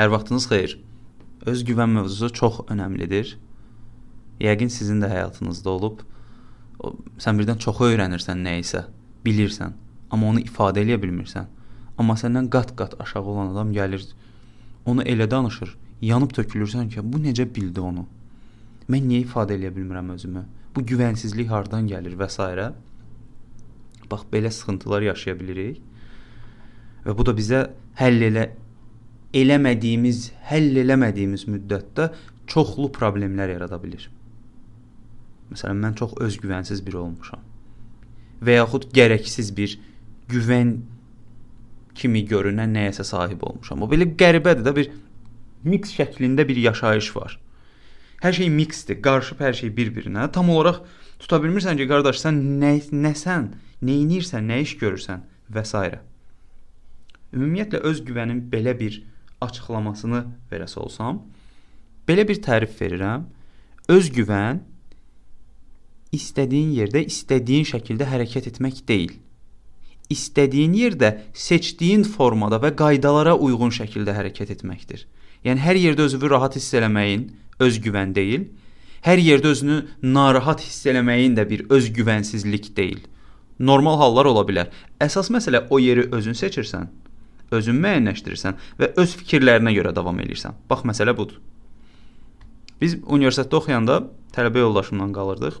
Hər 0.00 0.08
vaxtınız 0.08 0.46
xeyir. 0.48 0.72
Öz 1.44 1.62
güvən 1.68 1.90
mövzusu 1.92 2.30
çox 2.32 2.54
əhəmilidir. 2.72 3.34
Yəqin 4.40 4.70
sizin 4.72 5.02
də 5.02 5.10
həyatınızda 5.12 5.68
olub. 5.74 5.98
Sən 7.20 7.36
birdən 7.36 7.58
çox 7.60 7.82
öyrənirsən 7.84 8.40
nə 8.40 8.54
isə, 8.62 8.86
bilirsən, 9.26 9.74
amma 10.08 10.30
onu 10.30 10.40
ifadə 10.40 10.80
edə 10.86 10.96
bilmirsən. 11.02 11.50
Amma 12.00 12.16
səndən 12.16 12.48
qat-qat 12.54 12.96
aşağı 13.04 13.28
olan 13.34 13.52
adam 13.52 13.74
gəlir, 13.76 14.06
onu 14.88 15.04
elə 15.04 15.26
danışır, 15.30 15.76
yanıb 16.00 16.32
tökülürsən 16.38 16.88
ki, 16.94 17.04
bu 17.04 17.20
necə 17.20 17.44
bildi 17.44 17.84
onu? 17.84 18.06
Mən 18.88 19.04
niyə 19.10 19.26
ifadə 19.26 19.58
edə 19.60 19.68
bilmirəm 19.76 20.14
özümü? 20.16 20.46
Bu 20.72 20.86
güvənsizlik 20.94 21.52
hardan 21.52 21.84
gəlir 21.92 22.16
və 22.16 22.30
s. 22.32 22.48
Bax 24.08 24.24
belə 24.32 24.48
sıxıntılar 24.48 25.04
yaşaya 25.10 25.36
bilirik. 25.44 25.84
Və 27.04 27.18
bu 27.18 27.28
da 27.28 27.36
bizə 27.36 27.66
həll 28.00 28.30
elə 28.32 28.48
eləmədiyimiz, 29.36 30.30
həll 30.50 30.80
eləmədiyimiz 30.82 31.46
müddətdə 31.50 32.10
çoxlu 32.50 32.90
problemlər 32.94 33.52
yarada 33.54 33.78
bilər. 33.82 34.08
Məsələn, 35.50 35.82
mən 35.84 35.98
çox 35.98 36.16
özgüvənsiz 36.22 36.82
biri 36.86 36.98
olmuşam. 37.00 37.42
Və 38.42 38.60
yaxud 38.60 38.88
gərəksiz 38.94 39.50
bir 39.56 39.76
güvən 40.30 40.76
kimi 41.94 42.22
görünən 42.26 42.72
nəyəsə 42.74 43.04
sahib 43.04 43.42
olmuşam. 43.46 43.82
O 43.84 43.90
belə 43.90 44.08
qəribədir 44.18 44.66
də 44.66 44.74
bir 44.76 44.90
mix 45.66 45.94
şəklində 45.96 46.46
bir 46.48 46.60
yaşayış 46.70 47.10
var. 47.16 47.36
Hər 48.20 48.36
şey 48.36 48.50
mixdir, 48.52 49.00
qarışıb 49.02 49.40
hər 49.40 49.56
şey 49.56 49.72
bir-birinə. 49.76 50.26
Tam 50.32 50.50
olaraq 50.52 50.82
tuta 51.20 51.40
bilmirsən 51.42 51.78
ki, 51.80 51.86
qardaş, 51.88 52.20
sən 52.20 52.40
nə 52.60 52.74
nəsən, 52.92 53.50
nə 53.84 53.96
edirsən, 54.04 54.46
nə 54.48 54.60
iş 54.64 54.76
görürsən 54.80 55.24
və 55.52 55.64
s. 55.64 55.80
Ümumiyyətlə 57.30 57.80
öz 57.86 58.02
güvənin 58.04 58.42
belə 58.52 58.74
bir 58.78 59.00
açıqlamasını 59.44 60.24
verəsə 60.50 60.80
olsam, 60.82 61.22
belə 62.08 62.26
bir 62.28 62.40
tərif 62.44 62.76
verirəm. 62.80 63.26
Öz 63.90 64.10
güvən 64.14 64.60
istədiyin 66.14 66.72
yerdə, 66.76 67.02
istədiyin 67.06 67.66
şəkildə 67.70 68.06
hərəkət 68.10 68.50
etmək 68.52 68.84
deyil. 68.88 69.16
İstədiyin 70.10 70.72
yerdə, 70.74 71.10
seçdiyin 71.34 72.02
formada 72.02 72.58
və 72.62 72.72
qaydalara 72.78 73.36
uyğun 73.38 73.70
şəkildə 73.74 74.16
hərəkət 74.16 74.56
etməkdir. 74.56 75.04
Yəni 75.46 75.62
hər 75.62 75.78
yerdə 75.78 76.08
özünü 76.08 76.30
rahat 76.32 76.58
hiss 76.58 76.74
eləməyin 76.76 77.28
özgüvən 77.62 78.14
deyil. 78.16 78.48
Hər 79.06 79.22
yerdə 79.22 79.54
özünü 79.54 79.78
narahat 80.02 80.64
hiss 80.66 80.82
eləməyin 80.90 81.38
də 81.38 81.46
bir 81.48 81.62
özgüvənsizlik 81.72 82.72
deyil. 82.76 83.00
Normal 83.60 83.96
hallar 84.00 84.28
ola 84.28 84.42
bilər. 84.48 84.68
Əsas 85.00 85.30
məsələ 85.32 85.62
o 85.70 85.78
yeri 85.80 86.08
özün 86.12 86.36
seçirsən, 86.36 86.88
özün 87.54 87.78
müəyyənləşdirirsən 87.82 88.58
və 88.80 88.92
öz 89.00 89.14
fikirlərinə 89.22 89.72
görə 89.76 89.94
davam 89.96 90.18
edirsən. 90.22 90.56
Bax 90.70 90.84
məsələ 90.88 91.16
budur. 91.16 91.40
Biz 92.80 92.96
universitetdə 93.04 93.58
oxuyanda 93.58 94.00
tələbə 94.34 94.62
yoldaşımla 94.64 95.10
qalırdıq. 95.16 95.60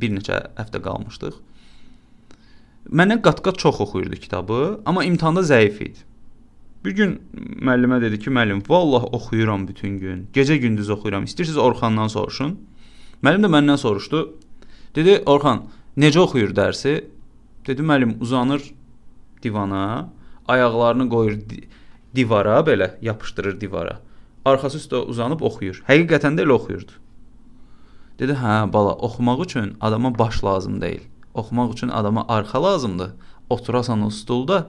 Bir 0.00 0.12
neçə 0.14 0.40
həftə 0.58 0.80
qalmışdıq. 0.84 1.36
Məndən 2.88 3.20
qat-qat 3.24 3.58
çox 3.60 3.80
oxuyurdu 3.84 4.16
kitabı, 4.16 4.80
amma 4.86 5.04
imtahanda 5.04 5.42
zəif 5.44 5.82
idi. 5.84 6.06
Bir 6.84 6.94
gün 6.96 7.16
müəllimə 7.34 7.98
dedi 8.00 8.20
ki, 8.22 8.30
müəllim, 8.30 8.62
vallah 8.68 9.04
oxuyuram 9.12 9.66
bütün 9.68 9.98
gün. 9.98 10.26
Gecə-gündüz 10.32 10.90
oxuyuram. 10.94 11.26
İstəyirsiniz 11.28 11.58
Orxandan 11.60 12.08
soruşun. 12.08 12.54
Müəllim 13.22 13.44
də 13.44 13.50
məndən 13.52 13.80
soruşdu. 13.82 14.22
Dedi, 14.96 15.18
Orxan, 15.26 15.66
necə 15.98 16.22
oxuyur 16.22 16.54
dərsi? 16.56 16.94
Dedi, 17.66 17.82
müəllim 17.82 18.16
uzanır 18.24 18.62
divana, 19.42 20.08
ayaqlarını 20.48 21.08
qoyur 21.08 21.38
divara 22.16 22.60
belə, 22.66 22.94
yapışdırır 23.02 23.60
divara. 23.60 23.98
Arxası 24.44 24.80
üstə 24.80 25.02
uzanıb 25.04 25.42
oxuyur. 25.44 25.82
Həqiqətən 25.88 26.38
də 26.38 26.46
elə 26.46 26.56
oxuyurdu. 26.56 26.96
Dedi, 28.18 28.34
hə, 28.34 28.72
bala, 28.72 28.94
oxumaq 29.06 29.44
üçün 29.44 29.76
adama 29.80 30.18
baş 30.18 30.44
lazım 30.44 30.80
deyil. 30.80 31.04
Oxumaq 31.34 31.72
üçün 31.72 31.88
adama 31.88 32.24
arxa 32.28 32.62
lazımdır. 32.62 33.10
Oturasan 33.50 34.02
o 34.02 34.10
stulda, 34.10 34.66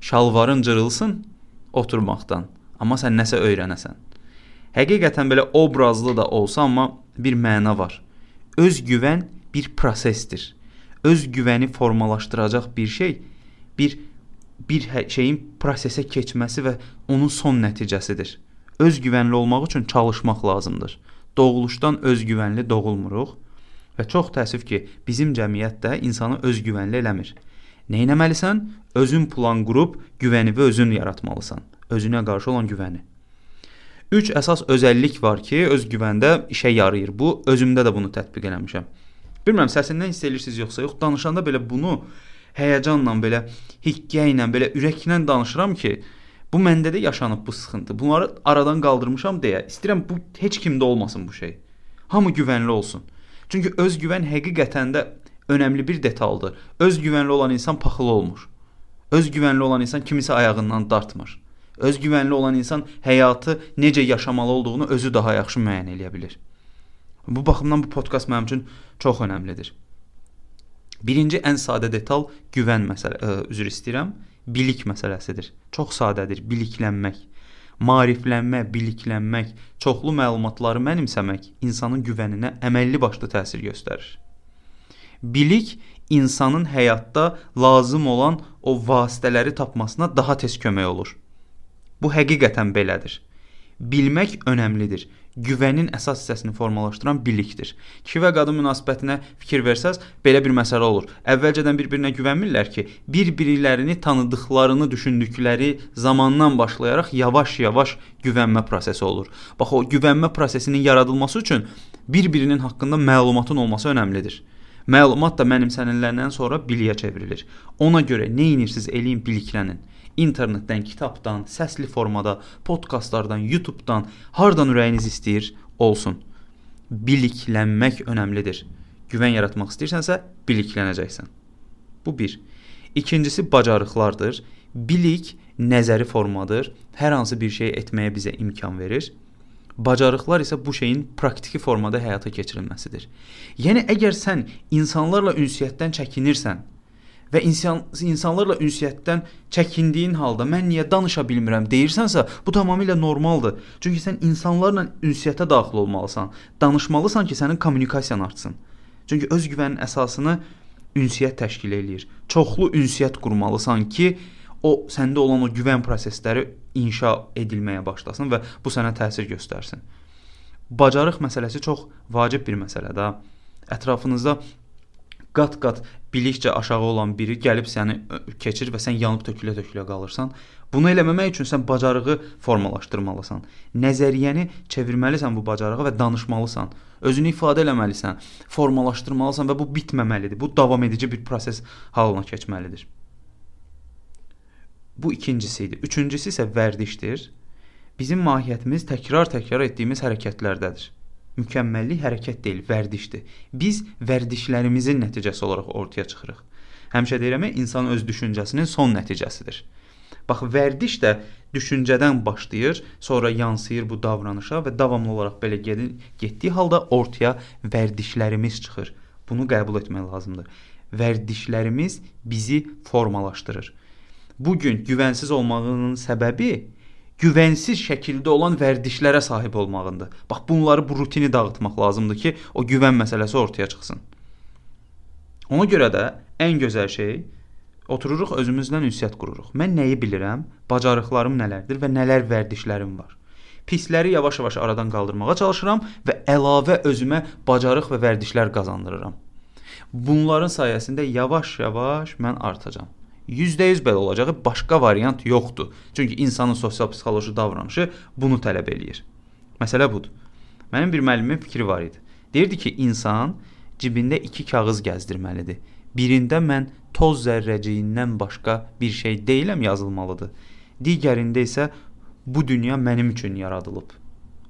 şalvarın 0.00 0.62
cırılsın, 0.62 1.26
oturmaqdan, 1.72 2.46
amma 2.80 2.96
sən 2.96 3.18
nəsə 3.20 3.38
öyrənəsən. 3.42 3.94
Həqiqətən 4.76 5.30
belə 5.32 5.48
obrazlı 5.52 6.16
da 6.16 6.24
olsa, 6.24 6.62
amma 6.62 6.92
bir 7.18 7.34
məna 7.34 7.78
var. 7.78 8.02
Öz 8.56 8.80
güvən 8.80 9.24
bir 9.54 9.68
prosesdir. 9.76 10.54
Öz 11.04 11.26
güvəni 11.26 11.68
formalaşdıracaq 11.72 12.76
bir 12.76 12.86
şey 12.86 13.22
bir 13.78 13.98
bir 14.68 14.88
şeyin 15.08 15.38
prosesə 15.60 16.06
keçməsi 16.08 16.64
və 16.64 16.76
onun 17.08 17.28
son 17.28 17.60
nəticəsidir. 17.62 18.36
Öz 18.78 19.00
güvənli 19.00 19.34
olmaq 19.34 19.66
üçün 19.66 19.84
çalışmaq 19.84 20.44
lazımdır. 20.44 20.98
Doğuluşdan 21.36 22.00
öz 22.02 22.24
güvənli 22.24 22.68
doğulmuruq 22.68 23.36
və 23.98 24.08
çox 24.08 24.32
təəssüf 24.36 24.64
ki, 24.68 24.86
bizim 25.06 25.32
cəmiyyət 25.34 25.80
də 25.84 25.98
insanı 26.00 26.40
öz 26.42 26.62
güvənli 26.64 27.00
eləmir. 27.00 27.34
Nə 27.90 28.04
etməlisən? 28.04 28.62
Özün 28.96 29.26
plan 29.30 29.64
qurub 29.64 29.96
güvəni 30.20 30.52
və 30.56 30.70
özün 30.72 30.92
yaratmalısan. 30.96 31.60
Özünə 31.90 32.24
qarşı 32.24 32.50
olan 32.50 32.68
güvəni. 32.68 33.02
3 34.12 34.30
əsas 34.38 34.64
özəllik 34.70 35.18
var 35.22 35.42
ki, 35.42 35.66
öz 35.70 35.86
güvəndə 35.90 36.46
işə 36.54 36.70
yarayır. 36.70 37.10
Bu 37.18 37.42
özümdə 37.46 37.82
də 37.86 37.92
bunu 37.94 38.12
tətbiq 38.14 38.46
eləmişəm. 38.50 38.86
Bilmirəm 39.46 39.70
səsindən 39.70 40.10
hiss 40.10 40.24
edirsiniz 40.24 40.58
yoxsa 40.58 40.82
yox. 40.82 40.96
Danışanda 41.00 41.42
belə 41.46 41.60
bunu 41.70 42.00
həyəcanla, 42.58 43.16
belə 43.22 43.42
hikkə 43.86 44.28
ilə, 44.32 44.48
belə 44.52 44.70
ürəklə 44.76 45.20
danışıram 45.28 45.74
ki, 45.74 45.92
bu 46.52 46.58
məndə 46.62 46.92
də 46.94 47.02
yaşanıb 47.04 47.46
bu 47.46 47.52
sıxıntı. 47.52 47.98
Bunları 47.98 48.30
aradan 48.44 48.80
qaldırmışam 48.80 49.40
deyə. 49.42 49.66
İstəyirəm 49.70 50.04
bu 50.08 50.18
heç 50.38 50.58
kimdə 50.64 50.84
olmasın 50.84 51.28
bu 51.28 51.32
şey. 51.32 51.58
Hamı 52.08 52.30
güvənli 52.30 52.70
olsun. 52.70 53.02
Çünki 53.48 53.72
öz 53.76 53.98
güvən 54.02 54.26
həqiqətən 54.30 54.92
də 54.94 55.06
önəmli 55.48 55.88
bir 55.88 56.02
detaldır. 56.02 56.54
Öz 56.80 56.98
güvənli 56.98 57.30
olan 57.30 57.50
insan 57.50 57.78
paxılı 57.78 58.10
olmur. 58.10 58.48
Öz 59.10 59.30
güvənli 59.30 59.62
olan 59.62 59.80
insan 59.80 60.00
kimisə 60.00 60.32
ayağından 60.32 60.90
dartmır. 60.90 61.40
Öz 61.78 61.98
güvənli 61.98 62.32
olan 62.32 62.54
insan 62.54 62.86
həyatı 63.04 63.58
necə 63.78 64.00
yaşamalı 64.00 64.50
olduğunu 64.50 64.86
özü 64.86 65.14
daha 65.14 65.34
yaxşı 65.34 65.60
müəyyən 65.60 65.92
edə 65.96 66.12
bilər. 66.14 66.36
Bu 67.28 67.46
baxımdan 67.46 67.82
bu 67.82 67.90
podkast 67.90 68.28
mənim 68.28 68.44
üçün 68.44 68.66
çox 68.98 69.20
önəmlidir. 69.20 69.72
Birinci 71.02 71.40
ən 71.44 71.58
sadə 71.60 71.90
detal 71.92 72.28
güvən 72.54 72.86
məsələ, 72.88 73.18
ə, 73.20 73.38
üzr 73.52 73.68
istəyirəm, 73.70 74.12
bilik 74.46 74.86
məsələsidir. 74.88 75.50
Çox 75.72 75.98
sadədir, 76.00 76.42
biliklənmək. 76.48 77.18
Maariflənmə, 77.86 78.62
biliklənmək, 78.72 79.52
çoxlu 79.82 80.14
məlumatları 80.16 80.80
mənimsəmək 80.80 81.50
insanın 81.60 82.04
güvəninə 82.06 82.54
əməlli 82.64 83.00
başlı 83.00 83.28
təsir 83.34 83.60
göstərir. 83.66 84.16
Bilik 85.22 85.76
insanın 86.10 86.64
həyatda 86.72 87.36
lazım 87.56 88.06
olan 88.06 88.40
o 88.62 88.76
vasitələri 88.88 89.54
tapmasına 89.54 90.16
daha 90.16 90.36
tez 90.36 90.56
kömək 90.58 90.86
olur. 90.86 91.16
Bu 92.02 92.12
həqiqətən 92.12 92.72
belədir. 92.76 93.20
Bilmək 93.80 94.38
önəmlidir. 94.48 95.02
Güvənin 95.36 95.90
əsas 95.92 96.22
hissəsini 96.22 96.54
formalaşdıran 96.56 97.18
bilikdir. 97.26 97.74
Kişi 98.08 98.22
və 98.24 98.30
qadın 98.38 98.56
münasibətinə 98.56 99.18
fikir 99.36 99.60
versəz, 99.66 99.98
belə 100.24 100.40
bir 100.40 100.54
məsələ 100.56 100.88
olur. 100.88 101.10
Əvvəlcədən 101.28 101.76
bir-birinə 101.76 102.14
güvənmirlər 102.16 102.70
ki, 102.72 102.86
bir-birlərini 103.12 103.98
tanıdıqlarını 104.00 104.88
düşündükləri 104.90 105.70
zamandan 105.92 106.56
başlayaraq 106.56 107.12
yavaş-yavaş 107.12 107.96
güvənmə 108.24 108.64
prosesi 108.64 109.04
olur. 109.04 109.28
Bax 109.60 109.76
o 109.76 109.84
güvənmə 109.84 110.32
prosesinin 110.32 110.80
yaradılması 110.88 111.44
üçün 111.44 111.66
bir-birinin 112.08 112.64
haqqında 112.64 112.96
məlumatın 112.96 113.60
olması 113.60 113.92
önəmlidir. 113.92 114.40
Məlumat 114.86 115.34
da 115.38 115.44
mənimsənilləndən 115.50 116.30
sonra 116.30 116.60
biliyə 116.62 116.94
çevrilir. 116.98 117.42
Ona 117.82 118.04
görə 118.06 118.28
nə 118.30 118.52
edirsiniz 118.54 118.86
eləyin, 118.92 119.22
biliklənin. 119.26 119.80
İnternetdən, 120.16 120.84
kitabdan, 120.86 121.42
səsli 121.50 121.88
formada, 121.90 122.38
podkastlardan, 122.64 123.42
YouTube-dan, 123.50 124.06
hardan 124.38 124.70
ürəyiniz 124.72 125.08
istəyir, 125.10 125.50
olsun. 125.78 126.20
Biliklənmək 126.90 128.04
önəmlidir. 128.06 128.62
Güvən 129.10 129.34
yaratmaq 129.34 129.74
istəyirsənsə, 129.74 130.20
biliklənəcəksən. 130.48 131.28
Bu 132.06 132.14
1. 132.18 132.38
İkincisi 132.94 133.44
bacarıqlardır. 133.52 134.40
Bilik 134.74 135.34
nəzəri 135.58 136.06
formadır. 136.06 136.70
Hər 136.96 137.12
hansı 137.12 137.40
bir 137.40 137.50
şey 137.50 137.74
etməyə 137.82 138.14
bizə 138.14 138.38
imkan 138.38 138.78
verir. 138.78 139.10
Bacarıqlar 139.78 140.40
isə 140.40 140.56
bu 140.66 140.72
şeyin 140.72 141.02
praktiki 141.16 141.58
formada 141.58 142.00
həyata 142.00 142.30
keçirilməsidir. 142.32 143.08
Yəni 143.60 143.84
əgər 143.92 144.16
sən 144.16 144.46
insanlarla 144.70 145.34
ünsiyyətdən 145.36 145.92
çəkinirsən 145.98 146.62
və 147.32 147.42
insan 147.44 147.82
insanlarla 148.00 148.56
ünsiyyətdən 148.62 149.22
çəkindiyin 149.52 150.14
halda 150.16 150.46
mən 150.48 150.68
niyə 150.70 150.86
danışa 150.90 151.26
bilmirəm 151.28 151.66
deyirsənsə, 151.70 152.24
bu 152.46 152.54
tamamilə 152.54 152.96
normaldır. 153.00 153.58
Çünki 153.80 154.00
sən 154.00 154.20
insanlarla 154.24 154.86
ünsiyyətə 155.02 155.48
daxil 155.50 155.82
olmalısan, 155.84 156.30
danışmalısan 156.60 157.26
ki, 157.26 157.34
sənin 157.34 157.58
kommunikasiyan 157.58 158.20
artsın. 158.20 158.54
Çünki 159.06 159.28
öz 159.30 159.48
güvənin 159.50 159.80
əsasını 159.82 160.38
ünsiyyət 160.96 161.36
təşkil 161.42 161.74
eləyir. 161.76 162.06
Çoxlu 162.28 162.70
ünsiyyət 162.74 163.20
qurmalısan 163.22 163.88
ki, 163.90 164.16
o 164.62 164.86
səndə 164.90 165.20
olan 165.22 165.44
o 165.46 165.50
güvən 165.52 165.84
prosesləri 165.84 166.46
inşa 166.82 167.14
edilməyə 167.36 167.84
başlasın 167.86 168.30
və 168.32 168.42
bu 168.64 168.72
sənə 168.72 168.92
təsir 168.96 169.28
göstərsin. 169.30 169.82
Bacarıq 170.70 171.20
məsələsi 171.22 171.62
çox 171.62 171.86
vacib 172.10 172.46
bir 172.46 172.58
məsələdir. 172.58 173.18
Ətrafınızda 173.70 174.38
qat-qat 175.36 175.82
bilikcə 176.14 176.50
aşağı 176.56 176.88
olan 176.90 177.12
biri 177.18 177.36
gəlib 177.42 177.68
səni 177.68 177.98
keçir 178.40 178.72
və 178.74 178.80
sən 178.82 178.96
yanıb 178.98 179.24
tökülə-tökülə 179.26 179.84
qalırsan. 179.88 180.32
Bunu 180.72 180.90
eləməmək 180.90 181.34
üçün 181.34 181.48
sən 181.50 181.66
bacarığı 181.68 182.16
formalaşdırmalısan. 182.46 183.44
Nəzəriyyəni 183.84 184.48
çevirməlisən 184.72 185.36
bu 185.36 185.44
bacarığa 185.46 185.90
və 185.90 185.94
danışmalısan. 185.98 186.72
Özünü 187.06 187.34
ifadə 187.34 187.62
eləməlisən, 187.66 188.18
formalaşdırmalısan 188.56 189.52
və 189.52 189.58
bu 189.60 189.68
bitməməlidir. 189.76 190.40
Bu 190.40 190.50
davam 190.56 190.82
edici 190.88 191.12
bir 191.12 191.24
proses 191.24 191.62
halına 191.92 192.24
keçməlidir. 192.26 192.86
Bu 194.98 195.12
ikincisi 195.12 195.64
idi. 195.64 195.78
Üçüncüsü 195.82 196.30
isə 196.32 196.46
vərdişdir. 196.56 197.30
Bizim 197.98 198.20
mahiyyətimiz 198.24 198.86
təkrar-təkrar 198.88 199.64
etdiyimiz 199.68 200.02
hərəkətlərdədir. 200.04 200.90
Mükəmməllik 201.36 202.00
hərəkət 202.00 202.42
deyil, 202.44 202.62
vərdişdir. 202.68 203.24
Biz 203.52 203.82
vərdişlərimizin 204.08 205.02
nəticəsi 205.04 205.44
olaraq 205.44 205.68
ortaya 205.76 206.06
çıxırıq. 206.08 206.38
Həmişə 206.94 207.20
deyirəm, 207.20 207.44
insan 207.60 207.90
öz 207.92 208.04
düşüncəsinin 208.08 208.68
son 208.70 208.94
nəticəsidir. 208.96 209.62
Bax, 210.28 210.42
vərdiş 210.54 210.98
də 211.02 211.12
düşüncədən 211.54 212.24
başlayır, 212.26 212.82
sonra 213.00 213.30
yansıyır 213.30 213.88
bu 213.90 214.02
davranışa 214.02 214.62
və 214.66 214.72
davamlı 214.78 215.12
olaraq 215.12 215.40
belə 215.42 215.60
getdiyi 216.18 216.52
halda 216.56 216.80
ortaya 216.98 217.36
vərdişlərimiz 217.64 218.60
çıxır. 218.64 218.94
Bunu 219.28 219.46
qəbul 219.50 219.80
etmək 219.82 220.08
lazımdır. 220.12 220.48
Vərdişlərimiz 220.92 222.00
bizi 222.24 222.64
formalaşdırır. 222.88 223.74
Bu 224.38 224.58
gün 224.58 224.82
güvənsiz 224.84 225.30
olmağının 225.32 225.94
səbəbi 226.00 226.50
güvənsiz 227.22 227.80
şəkildə 227.80 228.28
olan 228.28 228.58
vərdişlərə 228.60 229.22
sahib 229.24 229.54
olmağındır. 229.54 230.08
Bax 230.30 230.42
bunları 230.48 230.88
bu 230.88 230.98
rutini 230.98 231.32
dağıtmaq 231.32 231.78
lazımdır 231.80 232.16
ki, 232.16 232.36
o 232.54 232.64
güvən 232.64 232.98
məsələsi 233.02 233.36
ortaya 233.36 233.66
çıxsın. 233.72 234.02
Ona 235.50 235.64
görə 235.64 235.88
də 235.94 236.04
ən 236.42 236.60
gözəl 236.60 236.88
şey 236.92 237.12
otururuq 237.88 238.34
özümüzlə 238.40 238.82
ünsiyyət 238.84 239.16
qururuq. 239.16 239.54
Mən 239.54 239.76
nəyi 239.78 239.96
bilirəm, 240.02 240.44
bacarıqlarım 240.70 241.38
nələrdir 241.40 241.80
və 241.80 241.90
nələr 241.92 242.26
vərdişlərim 242.28 242.98
var. 242.98 243.16
Pisləri 243.66 244.12
yavaş-yavaş 244.14 244.58
aradan 244.62 244.90
qaldırmağa 244.90 245.34
çalışıram 245.40 245.80
və 246.06 246.20
əlavə 246.30 246.82
özümə 246.86 247.22
bacarıq 247.48 247.88
və 247.94 248.02
vərdişlər 248.04 248.52
qazandırıram. 248.54 249.16
Bunların 249.92 250.52
sayəsində 250.52 251.06
yavaş-yavaş 251.06 252.18
mən 252.22 252.38
artacam. 252.50 252.90
%100 253.28 253.82
belə 253.82 253.94
olacağı 253.94 254.44
başqa 254.44 254.80
variant 254.80 255.26
yoxdur. 255.26 255.72
Çünki 255.94 256.14
insanın 256.14 256.54
sosial-psixoloji 256.54 257.36
davranışı 257.36 257.90
bunu 258.16 258.38
tələb 258.38 258.70
eləyir. 258.70 259.02
Məsələ 259.60 259.92
budur. 259.92 260.10
Mənim 260.72 260.92
bir 260.92 261.00
müəllimin 261.00 261.40
fikri 261.40 261.66
var 261.66 261.82
idi. 261.82 261.98
Deyirdi 262.34 262.58
ki, 262.58 262.74
insan 262.78 263.36
cibində 263.78 264.18
2 264.18 264.46
kağız 264.46 264.82
gəzdirməlidir. 264.86 265.58
Birində 265.96 266.40
mən 266.44 266.68
toz 266.94 267.26
zərrəciyindən 267.26 268.18
başqa 268.20 268.66
bir 268.80 268.90
şey 268.90 269.20
deyiləm 269.26 269.62
yazılmalıdır. 269.64 270.30
Digərində 270.84 271.44
isə 271.44 271.70
bu 272.26 272.48
dünya 272.48 272.74
mənim 272.76 273.10
üçün 273.10 273.34
yaradılıb 273.34 273.90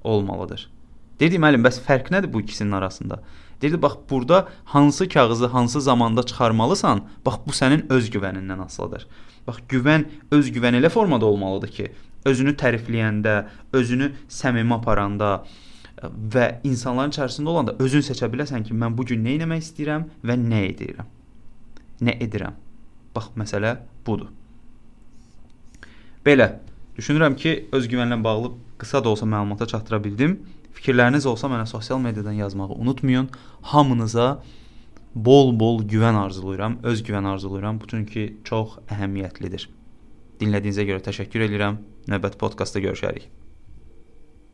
olmalıdır. 0.03 0.69
Dedi 1.19 1.39
müəllim, 1.41 1.63
bəs 1.65 1.79
fərq 1.85 2.11
nədir 2.13 2.31
bu 2.33 2.41
ikisinin 2.43 2.71
arasında? 2.77 3.21
Dedi 3.61 3.81
bax 3.81 3.95
burada 4.09 4.47
hansı 4.65 5.09
kağızı 5.09 5.45
hansı 5.45 5.81
zamanda 5.81 6.23
çıxarmalısan, 6.23 7.01
bax 7.25 7.39
bu 7.47 7.51
sənin 7.51 7.85
öz 7.89 8.09
güvənindən 8.13 8.65
asılıdır. 8.65 9.07
Bax 9.47 9.63
güvən 9.69 10.05
öz 10.31 10.51
güvən 10.53 10.77
elə 10.77 10.89
formada 10.89 11.25
olmalıdır 11.25 11.71
ki, 11.77 11.87
özünü 12.25 12.53
tərifləyəndə, 12.61 13.45
özünü 13.73 14.11
səmimi 14.29 14.75
aparanda 14.77 15.31
və 16.33 16.59
insanların 16.67 17.15
içərisində 17.15 17.49
olanda 17.49 17.75
özün 17.81 18.05
seçə 18.05 18.29
biləsən 18.29 18.67
ki, 18.67 18.75
mən 18.77 18.97
bu 18.97 19.05
gün 19.09 19.23
nə 19.25 19.39
etmək 19.39 19.63
istəyirəm 19.65 20.05
və 20.23 20.37
nə 20.37 20.61
edirəm. 20.69 21.09
Nə 22.05 22.17
edirəm? 22.21 22.53
Bax 23.15 23.31
məsələ 23.39 23.77
budur. 24.05 24.29
Belə 26.25 26.51
düşünürəm 26.97 27.37
ki, 27.39 27.55
öz 27.73 27.89
güvənlə 27.89 28.19
bağlı 28.23 28.53
qısa 28.77 29.01
da 29.03 29.09
olsa 29.09 29.25
məlumata 29.25 29.67
çatdıra 29.67 30.03
bildim. 30.03 30.37
Fikirləriniz 30.77 31.25
olsa 31.29 31.49
mənə 31.49 31.65
sosial 31.69 32.01
mediadan 32.03 32.37
yazmağı 32.37 32.77
unutmayın. 32.77 33.31
Hamınıza 33.71 34.27
bol-bol 35.15 35.81
güvən 35.89 36.19
arzulayıram, 36.19 36.77
öz 36.83 37.01
güvən 37.07 37.27
arzulayıram. 37.33 37.81
Bu 37.81 37.89
çünki 37.89 38.27
çox 38.45 38.77
əhəmiyyətlidir. 38.93 39.67
Dinlədiyinizə 40.41 40.85
görə 40.89 41.01
təşəkkür 41.09 41.47
edirəm. 41.49 41.81
Növbəti 42.11 42.37
podkastda 42.43 42.83
görüşərik. 42.85 43.29